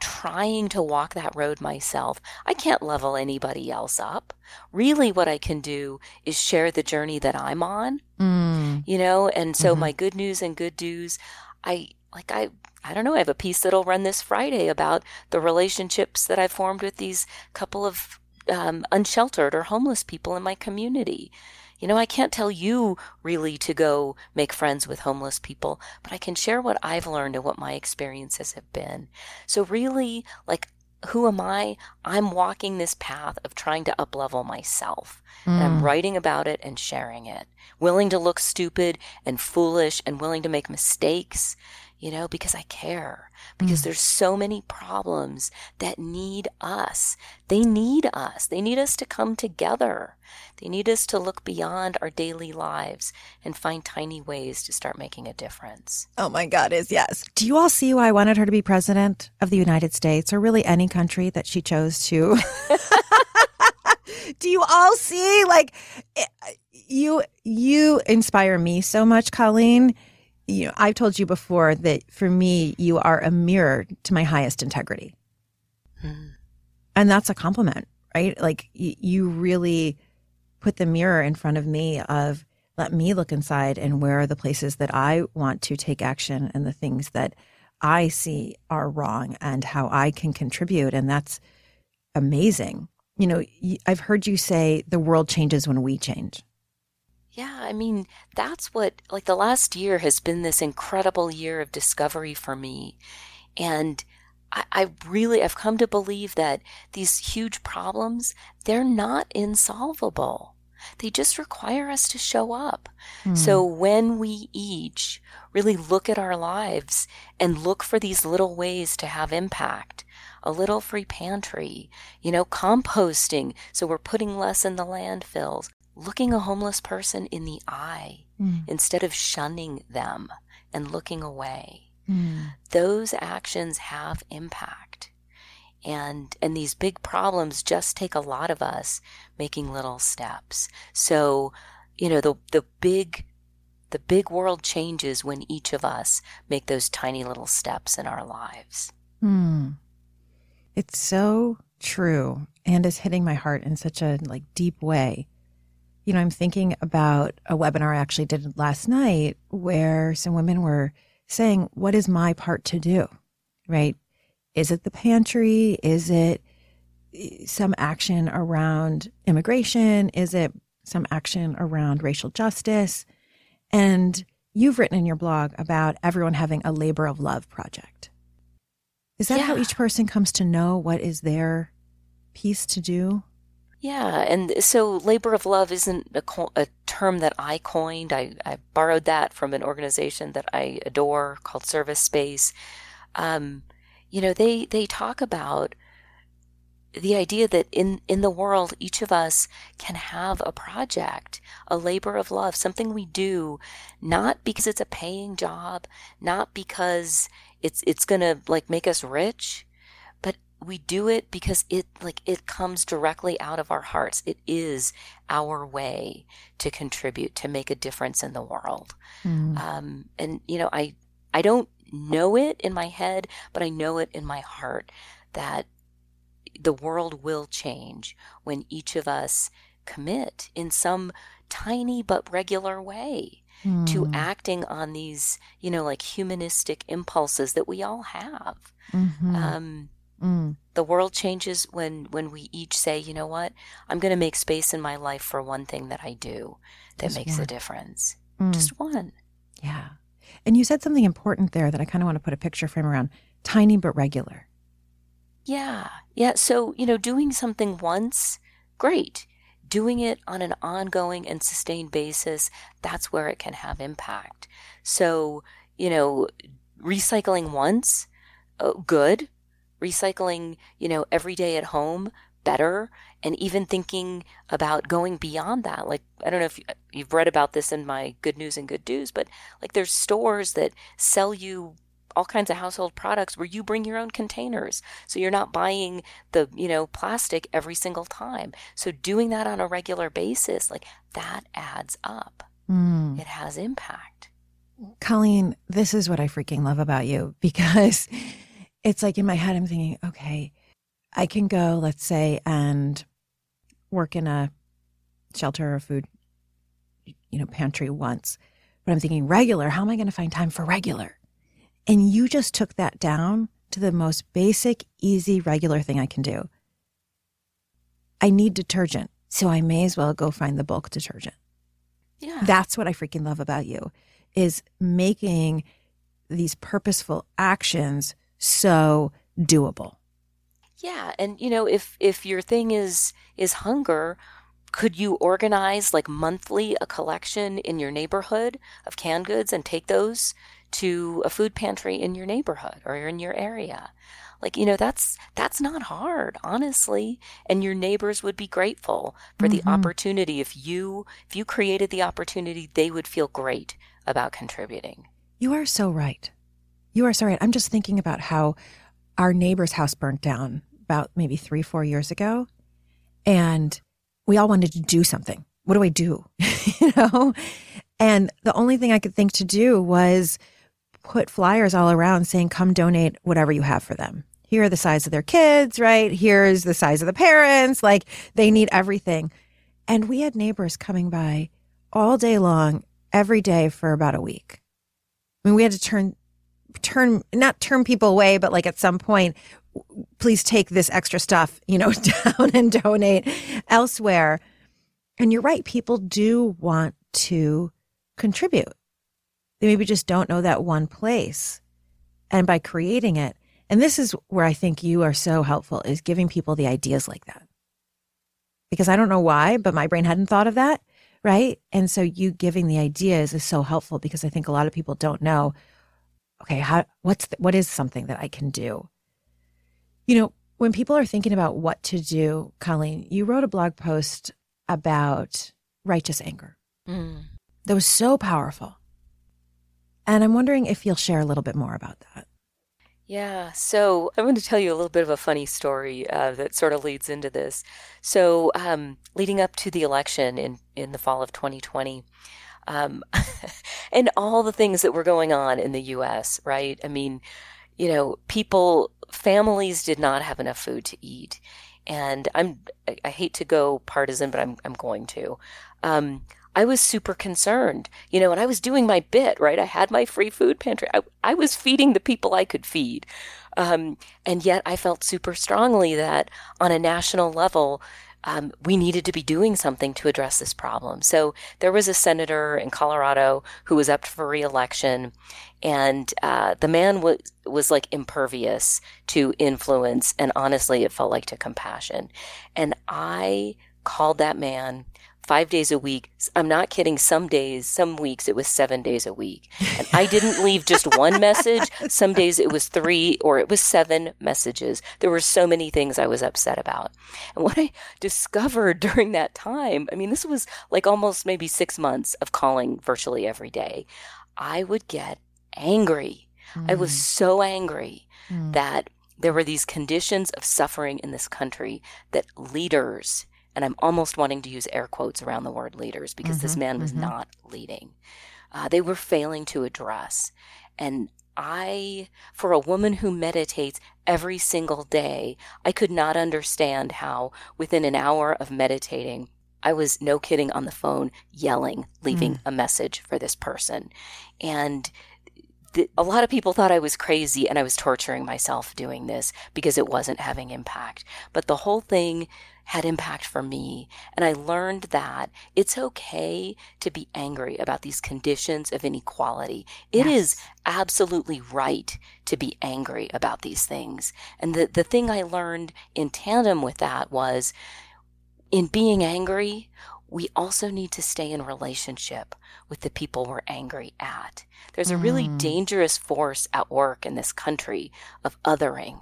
[0.00, 2.20] trying to walk that road myself.
[2.46, 4.32] I can't level anybody else up.
[4.72, 8.82] Really, what I can do is share the journey that I'm on, mm.
[8.86, 9.80] you know, and so mm-hmm.
[9.80, 11.18] my good news and good do's,
[11.64, 12.48] I like, I,
[12.84, 16.38] I don't know, I have a piece that'll run this Friday about the relationships that
[16.38, 18.18] I formed with these couple of
[18.50, 21.30] um, unsheltered or homeless people in my community.
[21.78, 26.12] You know, I can't tell you really to go make friends with homeless people, but
[26.12, 29.08] I can share what I've learned and what my experiences have been.
[29.46, 30.68] So, really, like,
[31.08, 31.76] who am I?
[32.04, 35.22] I'm walking this path of trying to uplevel myself.
[35.44, 35.52] Mm.
[35.52, 35.82] And I'm mm.
[35.82, 37.46] writing about it and sharing it.
[37.78, 41.56] Willing to look stupid and foolish and willing to make mistakes
[41.98, 43.84] you know, because I care, because mm.
[43.84, 47.16] there's so many problems that need us.
[47.48, 48.46] They need us.
[48.46, 50.14] They need us to come together.
[50.58, 53.12] They need us to look beyond our daily lives
[53.44, 56.08] and find tiny ways to start making a difference.
[56.16, 57.24] Oh my God, is yes.
[57.34, 60.32] Do you all see why I wanted her to be president of the United States
[60.32, 62.36] or really any country that she chose to?
[64.38, 65.72] Do you all see like
[66.16, 66.24] eh,
[66.72, 69.94] you you inspire me so much, Colleen?
[70.48, 74.24] You know, I've told you before that for me, you are a mirror to my
[74.24, 75.14] highest integrity.
[76.02, 76.30] Mm.
[76.96, 78.40] And that's a compliment, right?
[78.40, 79.98] Like y- you really
[80.60, 82.44] put the mirror in front of me of
[82.78, 86.50] let me look inside and where are the places that I want to take action
[86.54, 87.34] and the things that
[87.80, 90.94] I see are wrong and how I can contribute.
[90.94, 91.40] And that's
[92.14, 92.88] amazing.
[93.16, 93.42] You know,
[93.86, 96.42] I've heard you say the world changes when we change.
[97.38, 101.70] Yeah, I mean, that's what, like, the last year has been this incredible year of
[101.70, 102.98] discovery for me.
[103.56, 104.04] And
[104.50, 106.62] I, I really, I've come to believe that
[106.94, 110.56] these huge problems, they're not insolvable.
[110.98, 112.88] They just require us to show up.
[113.22, 113.38] Mm.
[113.38, 115.22] So when we each
[115.52, 117.06] really look at our lives
[117.38, 120.04] and look for these little ways to have impact,
[120.42, 121.88] a little free pantry,
[122.20, 127.44] you know, composting, so we're putting less in the landfills, looking a homeless person in
[127.44, 128.62] the eye mm.
[128.68, 130.28] instead of shunning them
[130.72, 131.90] and looking away.
[132.08, 132.52] Mm.
[132.70, 135.10] Those actions have impact.
[135.84, 139.00] And and these big problems just take a lot of us
[139.38, 140.68] making little steps.
[140.92, 141.52] So,
[141.96, 143.24] you know, the the big
[143.90, 148.24] the big world changes when each of us make those tiny little steps in our
[148.24, 148.92] lives.
[149.22, 149.76] Mm.
[150.74, 155.28] It's so true and is hitting my heart in such a like deep way
[156.08, 160.62] you know, I'm thinking about a webinar I actually did last night where some women
[160.62, 160.94] were
[161.26, 163.08] saying, What is my part to do?
[163.68, 163.94] Right?
[164.54, 165.78] Is it the pantry?
[165.82, 166.40] Is it
[167.12, 170.08] eh, some action around immigration?
[170.08, 170.50] Is it
[170.82, 173.04] some action around racial justice?
[173.70, 178.08] And you've written in your blog about everyone having a labor of love project.
[179.18, 179.44] Is that yeah.
[179.44, 181.70] how each person comes to know what is their
[182.32, 183.24] piece to do?
[183.80, 188.12] Yeah, and so labor of love isn't a, co- a term that I coined.
[188.12, 192.52] I, I, borrowed that from an organization that I adore called Service Space.
[193.14, 193.62] Um,
[194.10, 195.74] you know, they they talk about
[196.94, 199.46] the idea that in in the world, each of us
[199.78, 203.58] can have a project, a labor of love, something we do,
[204.00, 205.86] not because it's a paying job,
[206.20, 207.28] not because
[207.62, 209.66] it's it's gonna like make us rich,
[210.64, 214.92] we do it because it like it comes directly out of our hearts it is
[215.28, 216.26] our way
[216.58, 219.58] to contribute to make a difference in the world mm.
[219.58, 220.94] um, and you know i
[221.32, 224.90] i don't know it in my head but i know it in my heart
[225.32, 225.66] that
[226.60, 229.50] the world will change when each of us
[229.84, 231.12] commit in some
[231.48, 233.86] tiny but regular way mm.
[233.86, 239.34] to acting on these you know like humanistic impulses that we all have mm-hmm.
[239.34, 239.88] um,
[240.22, 240.56] Mm.
[240.74, 243.52] The world changes when when we each say, you know what,
[243.88, 246.58] I'm going to make space in my life for one thing that I do
[246.98, 247.42] that Just makes one.
[247.42, 248.16] a difference.
[248.40, 248.52] Mm.
[248.52, 249.12] Just one.
[249.62, 249.88] Yeah.
[250.44, 252.68] And you said something important there that I kind of want to put a picture
[252.68, 253.10] frame around
[253.42, 254.46] tiny but regular.
[255.44, 255.88] Yeah.
[256.14, 256.34] Yeah.
[256.34, 258.38] So, you know, doing something once,
[258.76, 259.26] great.
[259.66, 262.50] Doing it on an ongoing and sustained basis,
[262.82, 264.48] that's where it can have impact.
[264.82, 265.42] So,
[265.76, 266.28] you know,
[266.80, 268.06] recycling once,
[268.60, 269.28] oh, good
[269.80, 272.10] recycling, you know, every day at home
[272.44, 272.90] better
[273.22, 275.88] and even thinking about going beyond that.
[275.88, 276.60] Like, I don't know if
[276.92, 279.28] you've read about this in my Good News and Good Do's, but
[279.60, 281.74] like there's stores that sell you
[282.16, 284.82] all kinds of household products where you bring your own containers.
[285.06, 288.52] So you're not buying the, you know, plastic every single time.
[288.74, 292.44] So doing that on a regular basis, like that adds up.
[292.68, 293.20] mm.
[293.20, 294.30] it has impact.
[295.00, 298.08] Colleen, this is what I freaking love about you because
[298.84, 300.52] it's like in my head, I'm thinking, okay,
[301.14, 303.04] I can go, let's say, and
[303.90, 304.50] work in a
[305.34, 306.06] shelter or food,
[307.04, 308.38] you know, pantry once.
[308.84, 311.18] But I'm thinking regular, how am I going to find time for regular?
[311.86, 316.22] And you just took that down to the most basic, easy, regular thing I can
[316.22, 316.48] do.
[318.20, 321.36] I need detergent, so I may as well go find the bulk detergent.
[322.18, 322.40] Yeah.
[322.44, 323.92] That's what I freaking love about you
[324.34, 325.64] is making
[326.28, 329.96] these purposeful actions so doable.
[330.78, 334.16] Yeah, and you know, if if your thing is is hunger,
[334.72, 339.86] could you organize like monthly a collection in your neighborhood of canned goods and take
[339.86, 340.34] those
[340.70, 343.90] to a food pantry in your neighborhood or in your area?
[344.40, 349.48] Like, you know, that's that's not hard, honestly, and your neighbors would be grateful for
[349.48, 349.56] mm-hmm.
[349.56, 355.08] the opportunity if you if you created the opportunity, they would feel great about contributing.
[355.40, 356.30] You are so right.
[356.98, 357.38] You are sorry.
[357.40, 358.56] I'm just thinking about how
[359.16, 362.48] our neighbor's house burnt down about maybe three, four years ago.
[363.24, 363.80] And
[364.26, 365.44] we all wanted to do something.
[365.62, 366.24] What do I do?
[366.80, 367.34] you know?
[368.00, 370.40] And the only thing I could think to do was
[371.04, 374.24] put flyers all around saying, come donate whatever you have for them.
[374.48, 376.10] Here are the size of their kids, right?
[376.10, 377.80] Here's the size of the parents.
[377.80, 379.30] Like they need everything.
[379.86, 381.50] And we had neighbors coming by
[381.92, 382.82] all day long,
[383.12, 384.62] every day for about a week.
[385.44, 386.16] I mean, we had to turn,
[386.82, 389.36] turn, not turn people away, but like at some point,
[390.18, 391.92] please take this extra stuff, you know,
[392.24, 393.28] down and donate
[393.68, 394.40] elsewhere.
[395.18, 395.64] And you're right.
[395.64, 397.72] People do want to
[398.16, 398.72] contribute.
[399.60, 401.60] They maybe just don't know that one place.
[402.30, 403.36] And by creating it,
[403.70, 407.08] and this is where I think you are so helpful is giving people the ideas
[407.08, 407.42] like that.
[408.70, 410.80] Because I don't know why, but my brain hadn't thought of that.
[411.24, 411.58] Right.
[411.72, 414.72] And so you giving the ideas is so helpful because I think a lot of
[414.72, 415.52] people don't know,
[416.42, 418.88] okay, how, what's, the, what is something that I can do?
[420.06, 423.76] You know, when people are thinking about what to do, Colleen, you wrote a blog
[423.76, 424.32] post
[424.68, 425.52] about
[425.84, 426.56] righteous anger.
[426.88, 427.24] Mm.
[427.66, 428.76] That was so powerful.
[430.06, 432.26] And I'm wondering if you'll share a little bit more about that.
[433.06, 436.32] Yeah, so I'm going to tell you a little bit of a funny story uh,
[436.32, 437.64] that sort of leads into this.
[438.02, 442.04] So, um, leading up to the election in, in the fall of 2020,
[442.68, 443.02] um,
[443.92, 446.78] and all the things that were going on in the US, right?
[446.84, 447.20] I mean,
[447.76, 451.40] you know, people, families did not have enough food to eat.
[451.86, 452.60] And I'm,
[453.04, 455.38] I hate to go partisan, but I'm, I'm going to.
[455.82, 456.22] Um,
[456.54, 459.58] I was super concerned, you know, and I was doing my bit, right?
[459.58, 460.88] I had my free food pantry.
[460.92, 463.06] I, I was feeding the people I could feed.
[463.56, 467.80] Um, and yet I felt super strongly that on a national level,
[468.28, 471.00] um, we needed to be doing something to address this problem.
[471.00, 475.12] So there was a senator in Colorado who was up for reelection,
[475.62, 481.24] and uh, the man was was like impervious to influence, and honestly, it felt like
[481.26, 482.10] to compassion.
[482.54, 484.84] And I called that man
[485.28, 486.10] five days a week.
[486.34, 486.96] I'm not kidding.
[486.96, 489.50] Some days, some weeks, it was seven days a week.
[489.76, 491.70] And I didn't leave just one message.
[491.88, 494.80] Some days it was three or it was seven messages.
[495.00, 496.92] There were so many things I was upset about.
[497.36, 501.78] And what I discovered during that time, I mean, this was like almost maybe six
[501.78, 503.84] months of calling virtually every day.
[504.38, 505.18] I would get
[505.58, 506.28] angry.
[506.54, 506.70] Mm.
[506.70, 506.94] I was mm.
[506.94, 508.54] so angry mm.
[508.54, 508.88] that
[509.18, 513.26] there were these conditions of suffering in this country that leaders
[513.58, 516.56] and I'm almost wanting to use air quotes around the word leaders because mm-hmm, this
[516.56, 517.00] man was mm-hmm.
[517.00, 517.90] not leading.
[518.52, 520.30] Uh, they were failing to address.
[520.78, 527.32] And I, for a woman who meditates every single day, I could not understand how
[527.56, 529.28] within an hour of meditating,
[529.60, 532.40] I was no kidding on the phone yelling, leaving mm.
[532.46, 533.90] a message for this person.
[534.40, 534.88] And
[535.96, 539.32] a lot of people thought I was crazy and I was torturing myself doing this
[539.52, 541.02] because it wasn't having impact.
[541.32, 542.28] But the whole thing
[542.68, 543.88] had impact for me.
[544.14, 549.64] And I learned that it's okay to be angry about these conditions of inequality.
[549.90, 550.20] It yes.
[550.20, 554.12] is absolutely right to be angry about these things.
[554.38, 557.54] And the, the thing I learned in tandem with that was
[558.50, 559.70] in being angry,
[560.10, 562.34] we also need to stay in relationship
[562.68, 564.44] with the people we're angry at.
[564.74, 565.38] There's a really mm.
[565.38, 567.90] dangerous force at work in this country
[568.22, 569.00] of othering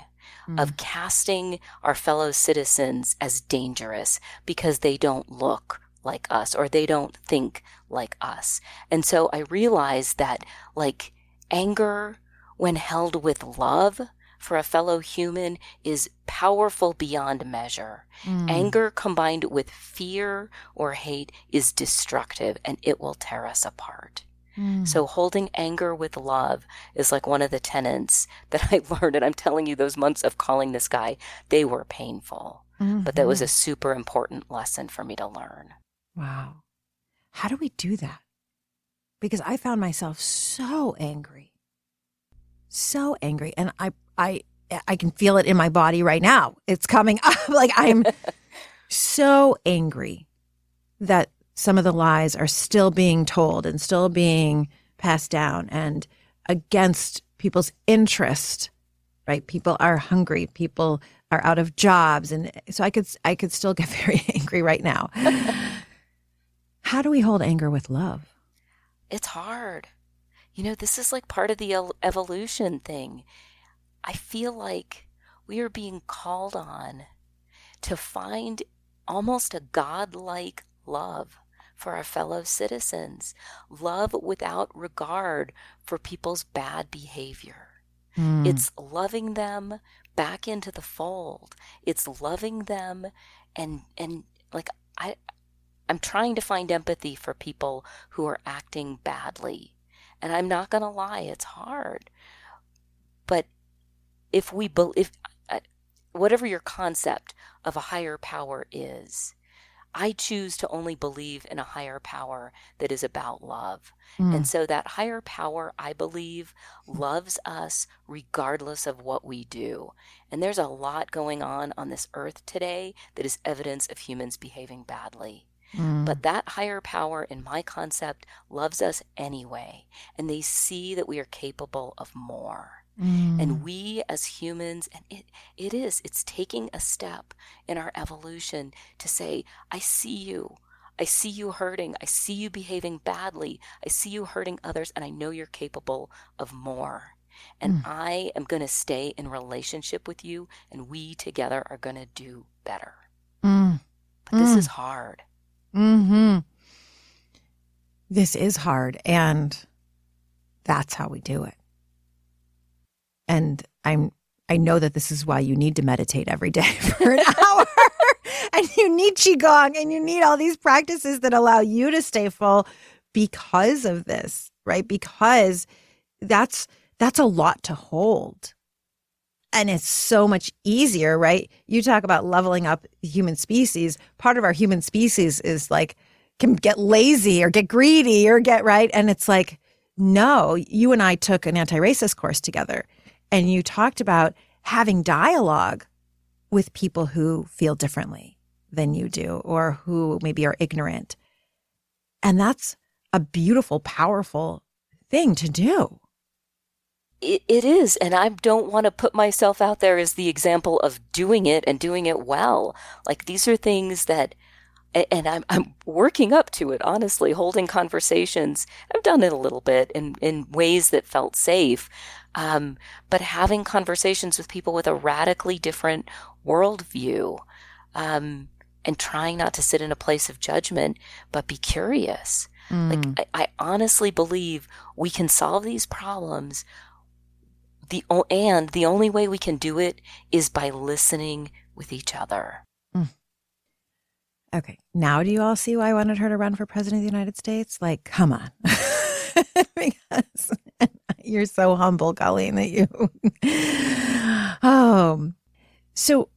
[0.49, 0.61] mm.
[0.61, 6.87] of casting our fellow citizens as dangerous because they don't look like us or they
[6.87, 8.61] don't think like us.
[8.91, 11.13] And so I realized that like
[11.51, 12.19] anger
[12.57, 14.01] when held with love
[14.39, 18.05] for a fellow human is powerful beyond measure.
[18.23, 18.51] Mm.
[18.51, 24.25] Anger combined with fear or hate is destructive and it will tear us apart.
[24.57, 24.87] Mm.
[24.87, 29.17] So holding anger with love is like one of the tenets that I learned.
[29.17, 31.17] And I'm telling you, those months of calling this guy,
[31.49, 32.65] they were painful.
[32.81, 33.01] Mm-hmm.
[33.01, 35.75] But that was a super important lesson for me to learn.
[36.15, 36.63] Wow.
[37.33, 38.21] How do we do that?
[39.21, 41.53] Because I found myself so angry.
[42.69, 43.55] So angry.
[43.57, 44.43] And I I
[44.87, 46.57] I can feel it in my body right now.
[46.67, 47.49] It's coming up.
[47.49, 48.05] like I'm
[48.89, 50.27] so angry
[51.01, 56.07] that some of the lies are still being told and still being passed down and
[56.49, 58.71] against people's interest
[59.27, 59.47] right?
[59.47, 60.47] People are hungry.
[60.47, 62.33] People are out of jobs.
[62.33, 65.11] And so i could i could still get very angry right now.
[66.83, 68.33] How do we hold anger with love?
[69.11, 69.89] It's hard.
[70.55, 73.25] You know this is like part of the evolution thing.
[74.05, 75.07] I feel like
[75.47, 77.03] we are being called on
[77.83, 78.63] to find
[79.07, 81.37] almost a godlike love
[81.77, 83.35] for our fellow citizens,
[83.69, 85.53] love without regard
[85.85, 87.69] for people's bad behavior.
[88.17, 88.47] Mm.
[88.47, 89.81] It's loving them
[90.17, 91.55] back into the fold.
[91.83, 93.07] It's loving them
[93.55, 95.17] and and like I
[95.89, 99.75] I'm trying to find empathy for people who are acting badly.
[100.21, 102.11] And I'm not going to lie, it's hard.
[103.27, 103.47] But
[104.33, 105.13] if we believe
[105.49, 105.61] uh,
[106.13, 107.35] whatever your concept
[107.65, 109.35] of a higher power is,
[109.99, 113.95] I choose to only believe in a higher power that is about love.
[114.19, 114.37] Mm.
[114.37, 116.53] And so that higher power, I believe,
[116.87, 119.93] loves us regardless of what we do.
[120.31, 124.37] And there's a lot going on on this earth today that is evidence of humans
[124.37, 125.47] behaving badly.
[125.73, 126.05] Mm.
[126.05, 129.87] But that higher power, in my concept, loves us anyway.
[130.19, 132.85] And they see that we are capable of more.
[133.01, 133.43] Mm.
[133.43, 137.35] And we as humans, and it, it is, it's taking a step
[137.69, 140.57] in our evolution to say, I see you.
[140.99, 141.95] I see you hurting.
[142.01, 143.61] I see you behaving badly.
[143.85, 147.17] I see you hurting others, and I know you're capable of more.
[147.61, 147.83] And mm.
[147.85, 152.07] I am going to stay in relationship with you, and we together are going to
[152.07, 152.95] do better.
[153.45, 153.81] Mm.
[154.31, 154.73] But this is mm.
[154.73, 155.23] hard.
[155.75, 156.39] Hmm.
[158.09, 159.67] This is hard, and
[160.65, 161.55] that's how we do it.
[163.29, 164.13] And I'm
[164.49, 166.63] I know that this is why you need to meditate every day
[166.99, 167.67] for an hour.
[168.53, 172.29] and you need qigong and you need all these practices that allow you to stay
[172.29, 172.67] full
[173.13, 174.87] because of this, right?
[174.87, 175.67] Because
[176.21, 176.67] that's
[176.99, 178.55] that's a lot to hold.
[179.53, 181.51] And it's so much easier, right?
[181.67, 183.97] You talk about leveling up human species.
[184.19, 185.97] Part of our human species is like
[186.39, 188.91] can get lazy or get greedy or get right.
[188.93, 189.59] And it's like,
[189.97, 192.85] no, you and I took an anti racist course together
[193.31, 195.87] and you talked about having dialogue
[196.51, 198.39] with people who feel differently
[198.71, 201.17] than you do or who maybe are ignorant.
[202.23, 202.77] And that's
[203.13, 204.63] a beautiful, powerful
[205.11, 206.01] thing to do.
[207.21, 207.97] It, it is.
[207.97, 211.65] And I don't want to put myself out there as the example of doing it
[211.67, 212.77] and doing it well.
[213.07, 214.35] Like these are things that,
[215.11, 218.67] and I'm, I'm working up to it, honestly, holding conversations.
[218.95, 221.89] I've done it a little bit in, in ways that felt safe.
[222.35, 222.79] Um,
[223.11, 226.09] but having conversations with people with a radically different
[226.47, 227.39] worldview,
[227.95, 228.49] um,
[228.87, 230.99] and trying not to sit in a place of judgment,
[231.33, 232.49] but be curious.
[232.71, 233.17] Mm.
[233.17, 236.65] Like I, I, honestly believe we can solve these problems.
[237.89, 242.66] The and the only way we can do it is by listening with each other.
[244.55, 247.11] Okay, now do you all see why I wanted her to run for president of
[247.11, 247.79] the United States?
[247.81, 248.51] Like, come on.
[249.77, 250.51] because
[251.25, 252.89] you're so humble, Colleen, that you.
[254.69, 255.35] um,
[255.95, 256.29] so,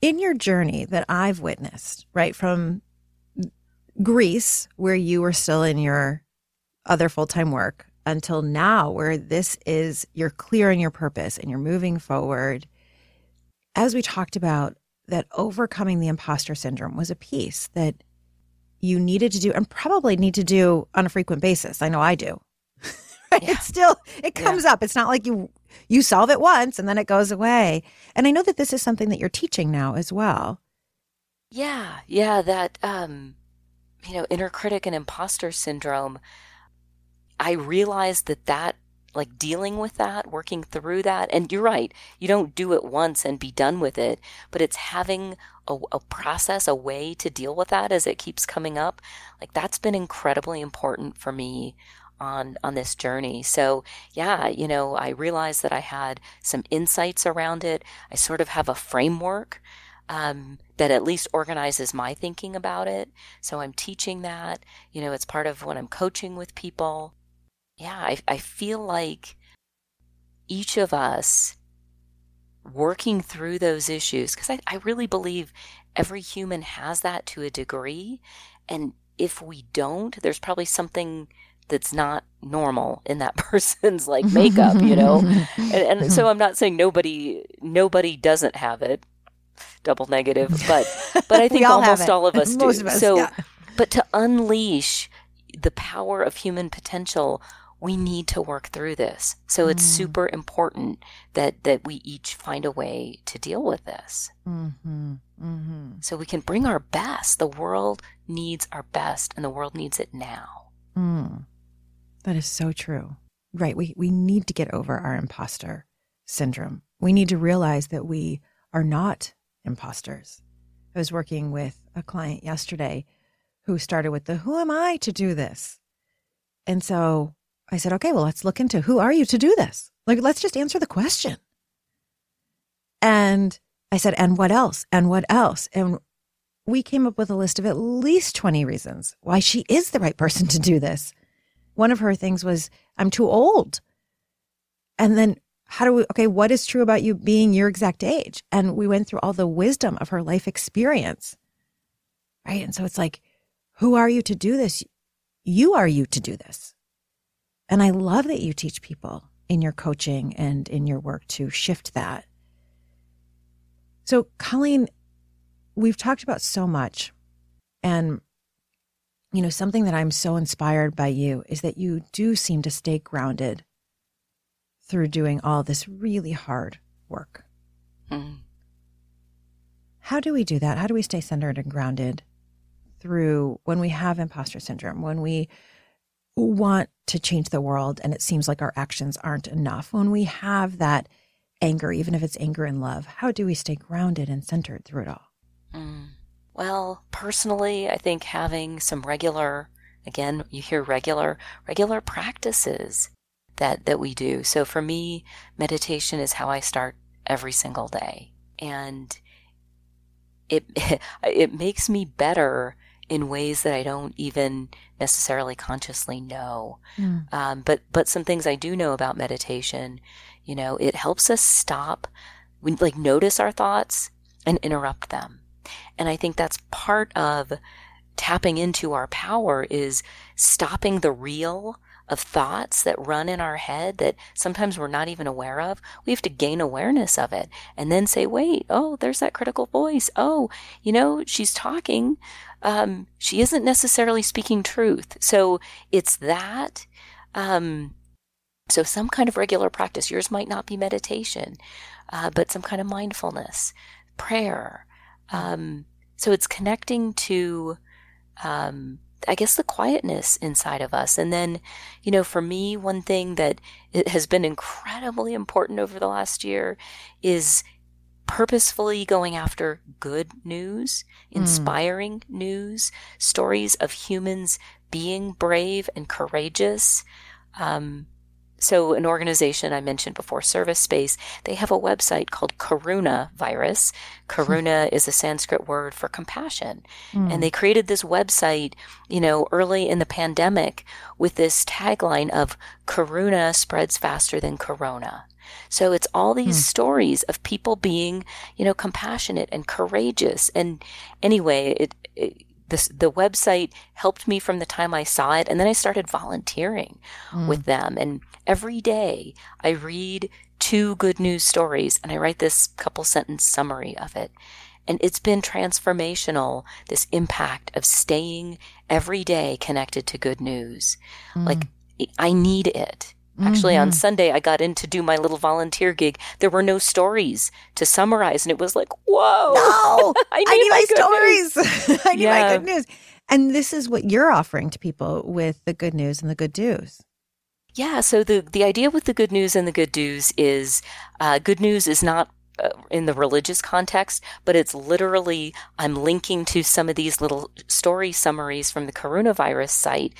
[0.00, 2.82] in your journey that I've witnessed, right from
[4.02, 6.22] Greece, where you were still in your
[6.86, 11.50] other full time work, until now, where this is you're clear in your purpose and
[11.50, 12.66] you're moving forward.
[13.76, 14.76] As we talked about,
[15.10, 17.94] that overcoming the imposter syndrome was a piece that
[18.80, 21.82] you needed to do and probably need to do on a frequent basis.
[21.82, 22.40] I know I do.
[23.32, 23.52] Yeah.
[23.52, 23.94] It's still
[24.24, 24.72] it comes yeah.
[24.72, 24.82] up.
[24.82, 25.50] It's not like you
[25.86, 27.84] you solve it once and then it goes away.
[28.16, 30.60] And I know that this is something that you're teaching now as well.
[31.48, 33.36] Yeah, yeah, that um
[34.04, 36.18] you know, inner critic and imposter syndrome.
[37.38, 38.74] I realized that that
[39.14, 41.28] like dealing with that, working through that.
[41.32, 44.76] And you're right, you don't do it once and be done with it, but it's
[44.76, 45.36] having
[45.68, 49.02] a, a, process, a way to deal with that as it keeps coming up.
[49.40, 51.74] Like that's been incredibly important for me
[52.20, 53.42] on on this journey.
[53.42, 53.82] So
[54.12, 57.82] yeah, you know, I realized that I had some insights around it.
[58.12, 59.62] I sort of have a framework
[60.08, 63.10] um, that at least organizes my thinking about it.
[63.40, 64.64] So I'm teaching that.
[64.92, 67.14] You know, it's part of when I'm coaching with people.
[67.80, 69.36] Yeah, I, I feel like
[70.48, 71.56] each of us
[72.70, 75.52] working through those issues, because I, I really believe
[75.96, 78.20] every human has that to a degree.
[78.68, 81.28] And if we don't, there's probably something
[81.68, 85.20] that's not normal in that person's like makeup, you know?
[85.56, 89.04] and, and so I'm not saying nobody nobody doesn't have it
[89.82, 90.86] double negative, but
[91.28, 92.68] but I think all almost all of us do.
[92.68, 93.30] Of us, so, yeah.
[93.76, 95.10] but to unleash
[95.58, 97.42] the power of human potential,
[97.80, 99.36] we need to work through this.
[99.46, 99.96] So it's Mm.
[99.96, 101.02] super important
[101.34, 105.14] that that we each find a way to deal with this, Mm-hmm.
[105.42, 105.90] Mm-hmm.
[106.00, 107.38] so we can bring our best.
[107.38, 110.70] The world needs our best, and the world needs it now.
[110.96, 111.46] Mm.
[112.24, 113.16] That is so true.
[113.52, 113.76] Right.
[113.76, 115.86] We we need to get over our imposter
[116.26, 116.82] syndrome.
[117.00, 118.40] We need to realize that we
[118.72, 119.32] are not
[119.64, 120.42] imposters.
[120.94, 123.06] I was working with a client yesterday
[123.64, 125.78] who started with the who am I to do this?
[126.66, 127.34] And so
[127.72, 129.90] I said, okay, well, let's look into who are you to do this?
[130.06, 131.36] Like, let's just answer the question.
[133.02, 133.58] And
[133.92, 134.86] I said, and what else?
[134.92, 135.68] And what else?
[135.72, 135.98] And
[136.66, 140.00] we came up with a list of at least 20 reasons why she is the
[140.00, 141.12] right person to do this.
[141.74, 143.80] One of her things was, I'm too old.
[144.98, 148.42] And then, how do we, okay, what is true about you being your exact age?
[148.50, 151.36] And we went through all the wisdom of her life experience.
[152.46, 152.62] Right.
[152.62, 153.20] And so it's like,
[153.78, 154.82] who are you to do this?
[155.44, 156.74] You are you to do this.
[157.70, 161.48] And I love that you teach people in your coaching and in your work to
[161.50, 162.26] shift that.
[164.04, 164.88] So, Colleen,
[165.76, 167.12] we've talked about so much.
[167.82, 168.20] And,
[169.32, 172.70] you know, something that I'm so inspired by you is that you do seem to
[172.70, 173.64] stay grounded
[174.82, 177.44] through doing all this really hard work.
[178.10, 178.38] Mm.
[180.00, 180.76] How do we do that?
[180.76, 182.24] How do we stay centered and grounded
[182.98, 185.48] through when we have imposter syndrome, when we
[186.36, 190.24] want to change the world and it seems like our actions aren't enough, when we
[190.24, 191.08] have that
[191.60, 193.06] anger, even if it's anger and love?
[193.06, 195.26] How do we stay grounded and centered through it all?
[195.74, 196.08] Mm.
[196.54, 199.68] Well, personally, I think having some regular,
[200.06, 203.10] again, you hear regular, regular practices
[203.56, 204.42] that, that we do.
[204.42, 205.24] So for me,
[205.56, 208.32] meditation is how I start every single day.
[208.58, 209.18] And
[210.48, 210.64] it,
[211.22, 212.76] it makes me better
[213.10, 216.78] in ways that I don't even necessarily consciously know.
[216.96, 217.30] Mm.
[217.34, 220.00] Um, but but some things I do know about meditation,
[220.44, 222.06] you know, it helps us stop,
[222.62, 224.10] we like notice our thoughts
[224.46, 225.40] and interrupt them.
[225.98, 227.52] And I think that's part of
[228.16, 230.02] tapping into our power is
[230.36, 235.26] stopping the reel of thoughts that run in our head that sometimes we're not even
[235.26, 235.80] aware of.
[236.04, 239.66] We have to gain awareness of it and then say, wait, oh, there's that critical
[239.66, 240.10] voice.
[240.16, 240.50] Oh,
[240.82, 242.18] you know, she's talking.
[242.62, 245.16] Um, she isn't necessarily speaking truth.
[245.20, 246.86] So it's that.
[247.34, 247.94] Um,
[248.68, 250.10] so some kind of regular practice.
[250.10, 251.56] Yours might not be meditation,
[252.12, 253.72] uh, but some kind of mindfulness,
[254.16, 254.86] prayer.
[255.30, 255.86] Um,
[256.16, 257.78] so it's connecting to,
[258.44, 261.18] um, I guess the quietness inside of us.
[261.18, 261.60] And then,
[262.02, 263.60] you know, for me, one thing that
[263.92, 266.76] it has been incredibly important over the last year
[267.22, 267.64] is
[268.30, 274.56] purposefully going after good news, inspiring news, stories of humans
[274.88, 277.04] being brave and courageous.
[277.58, 278.06] Um,
[278.56, 283.92] so, an organization I mentioned before, Service Space, they have a website called Karuna Virus.
[284.28, 286.84] Karuna is a Sanskrit word for compassion.
[287.12, 287.32] Mm.
[287.32, 288.74] And they created this website,
[289.08, 290.84] you know, early in the pandemic
[291.18, 292.56] with this tagline of
[292.86, 295.24] Karuna spreads faster than Corona.
[295.68, 296.70] So it's all these Hmm.
[296.70, 298.24] stories of people being,
[298.56, 300.50] you know, compassionate and courageous.
[300.54, 300.82] And
[301.22, 305.48] anyway, it, it this, the website helped me from the time I saw it.
[305.48, 307.00] And then I started volunteering
[307.32, 307.48] Mm.
[307.48, 307.96] with them.
[307.98, 310.30] And every day I read
[310.60, 314.30] two good news stories and I write this couple sentence summary of it.
[314.86, 320.96] And it's been transformational, this impact of staying every day connected to good news.
[321.34, 321.46] Mm.
[321.46, 321.66] Like,
[322.18, 323.14] I need it.
[323.40, 323.94] Actually, on Mhm.
[323.94, 326.18] Sunday, I got in to do my little volunteer gig.
[326.40, 329.54] There were no stories to summarize, and it was like, whoa!
[329.54, 331.52] no, I need, I need my, news.
[331.52, 332.00] stories.
[332.06, 332.86] I need my good news.
[333.28, 336.52] And this is what you're offering to people with the good news and the good
[336.52, 337.00] do's.
[337.74, 338.00] Yeah.
[338.00, 340.82] So the the idea with the good news and the good do's is,
[341.20, 342.28] uh, good news is not
[342.58, 347.50] uh, in the religious context, but it's literally I'm linking to some of these little
[347.68, 350.12] story summaries from the Karuna Virus site